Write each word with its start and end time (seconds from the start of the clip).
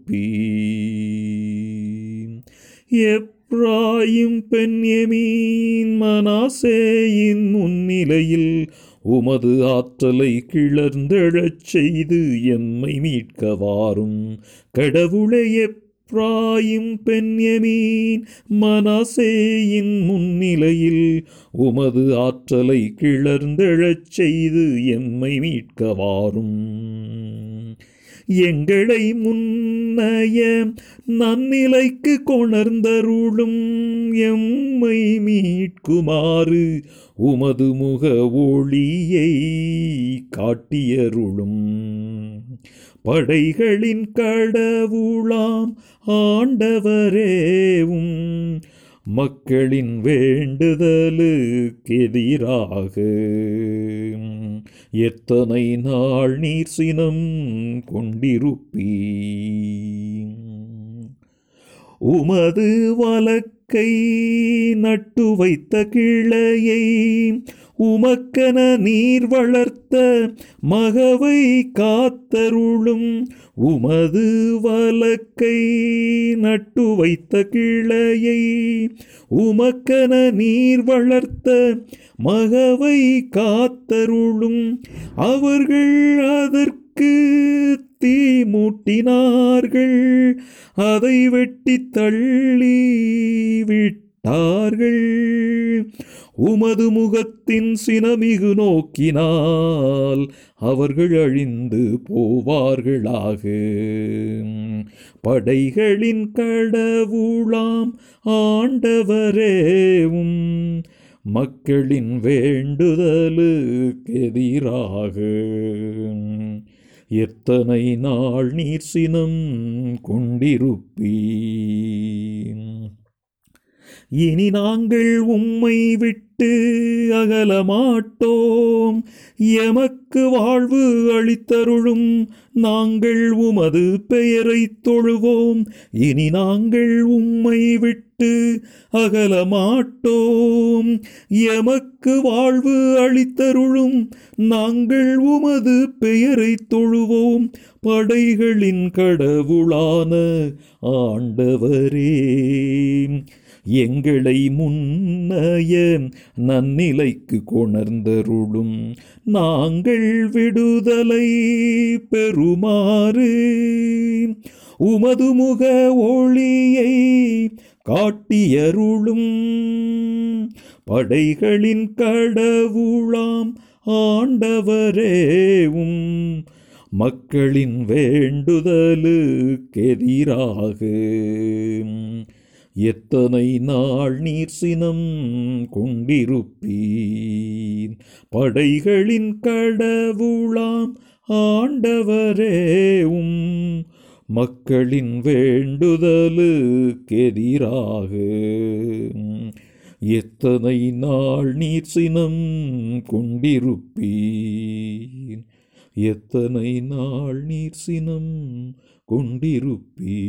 எப்ராயும் 2.90 4.40
பெண்யமீன் 4.50 6.02
மனாசேயின் 6.02 7.50
முன்னிலையில் 7.50 8.70
உமது 9.02 9.66
ஆற்றலை 9.66 10.44
கிளர்ந்தெழச் 10.52 11.60
செய்து 11.62 12.44
எம்மை 12.44 13.00
மீட்க 13.00 13.54
வாரும். 13.54 14.38
கடவுளை 14.70 15.56
எப்ராயும் 16.12 17.00
பெண்யமீன் 17.04 18.24
மனசேயின் 18.60 20.04
முன்னிலையில் 20.04 21.26
உமது 21.50 22.16
ஆற்றலை 22.16 22.94
கிளர்ந்தெழச் 23.00 24.02
செய்து 24.02 24.86
எம்மை 24.86 25.38
மீட்க 25.38 25.94
வாரும். 25.94 27.76
எங்களை 28.26 29.14
முன்னைய 29.14 30.66
நன்னிலைக்கு 31.06 32.22
கொணர்ந்தருளும் 32.26 33.62
எம்மை 34.14 35.18
மீட்குமாறு 35.18 36.82
உமது 37.16 37.74
முக 37.74 38.28
ஒளியை 38.28 39.32
காட்டியருளும். 40.36 41.62
படைகளின் 43.04 44.06
கடவுளாம் 44.14 45.72
ஆண்டவரேவும் 46.18 48.14
மக்களின் 49.06 49.92
வேண்டுதலுக்கு 50.00 51.96
எதிராக 51.98 52.94
எத்தனை 55.00 55.64
நாள் 55.80 56.36
நீர் 56.38 56.72
சினம் 56.74 57.24
கொண்டிருப்பீ 57.86 58.88
உமது 62.10 62.68
வழக்கு 62.96 63.63
கை 63.68 63.90
நட்டு 64.76 65.26
வைத்த 65.36 65.84
கிளையை 65.90 66.82
உமக்கென 67.84 68.58
நீர் 68.78 69.26
வளர்த்த 69.26 69.94
மகவை 70.64 71.38
காத்தருளும் 71.78 73.08
உமது 73.62 74.26
வலக்கை 74.64 75.58
நட்டு 76.36 76.86
வைத்த 76.96 77.42
கிளையை 77.50 78.40
உமக்கென 79.38 80.12
நீர் 80.32 80.84
வளர்த்த 80.84 81.50
மகவை 82.22 82.98
காத்தருளும் 83.36 84.62
அவர்கள் 85.24 85.96
அதற்கு 86.36 87.12
தீ 88.04 88.44
மூட்டினார்கள். 88.44 90.32
அதை 90.74 91.28
வெட்டி 91.28 91.88
தள்ளி 91.88 93.64
விட்டார்கள். 93.64 95.90
உமது 96.34 96.90
முகத்தின் 96.90 97.76
சினமிகு 97.86 98.54
நோக்கினால் 98.54 100.26
அவர்கள் 100.54 101.22
அழிந்து 101.22 101.98
போவார்களாக. 102.08 103.40
படைகளின் 105.20 106.32
கடவுளாம் 106.32 107.90
ஆண்டவரேவும் 108.26 110.82
மக்களின் 111.22 112.20
வேண்டுதலுக்கு 112.20 114.06
எதிராக 114.06 115.20
எத்தனை 117.16 117.82
நாள் 117.96 118.48
நீர் 118.50 118.86
சினம் 118.86 119.40
கொண்டிருப்பீ 120.02 121.14
இனி 124.18 124.46
நாங்கள் 124.50 125.10
உம்மை 125.28 125.78
விட்டு 125.96 126.33
விட்டு 126.36 127.12
அகலமாட்டோம். 127.12 129.02
எமக்கு 129.36 130.30
வாழ்வு 130.30 131.10
அளித்தருளும் 131.12 132.26
நாங்கள் 132.52 133.30
உமது 133.30 134.04
பெயரை 134.08 134.68
தொழுவோம். 134.88 135.66
இனி 135.92 136.30
நாங்கள் 136.30 137.02
உம்மை 137.02 137.78
விட்டு 137.78 138.60
அகலமாட்டோம். 138.92 141.00
எமக்கு 141.28 142.22
வாழ்வு 142.22 142.96
அளித்தருளும் 142.98 144.08
நாங்கள் 144.36 145.16
உமது 145.16 145.94
பெயரை 145.98 146.54
தொழுவோம். 146.74 147.50
படைகளின் 147.80 148.90
கடவுளான 148.90 150.42
ஆண்டவரே 150.82 152.12
எங்களை 153.66 154.48
முன்னைய 154.48 155.98
நன்னிலைக்கு 156.36 157.44
கொணர்ந்தருளும். 157.44 158.94
நாங்கள் 159.24 160.28
விடுதலை 160.28 161.26
பெறுமாறு. 161.96 163.56
உமது 164.76 165.34
முக 165.34 165.94
ஒளியை 165.94 167.50
காட்டியருளும். 167.88 169.42
படைகளின் 170.84 171.92
கடவுளாம் 171.96 173.54
ஆண்டவரேவும். 173.86 176.44
மக்களின் 176.90 177.86
வேண்டுதலுக்கெதிராக. 177.86 180.78
எத்தனை 182.76 183.58
நாள் 183.58 184.18
நீர் 184.18 184.48
சினம் 184.48 185.68
கொண்டிருப்பீன் 185.72 187.98
படைகளின் 188.28 189.38
கடவுளாம் 189.42 190.92
ஆண்டவரேவும் 191.28 193.84
மக்களின் 194.26 195.20
வேண்டுதலுக்கெதிராக. 195.20 198.10
எத்தனை 199.98 200.90
நாள் 200.90 201.54
நீர் 201.54 201.82
சினம் 201.82 203.02
கொண்டிருப்பீன் 203.12 205.44
எத்தனை 205.94 206.80
நாள் 206.80 207.44
நீர் 207.44 207.72
சினம் 207.72 208.76
கொண்டிருப்பீ 209.12 210.22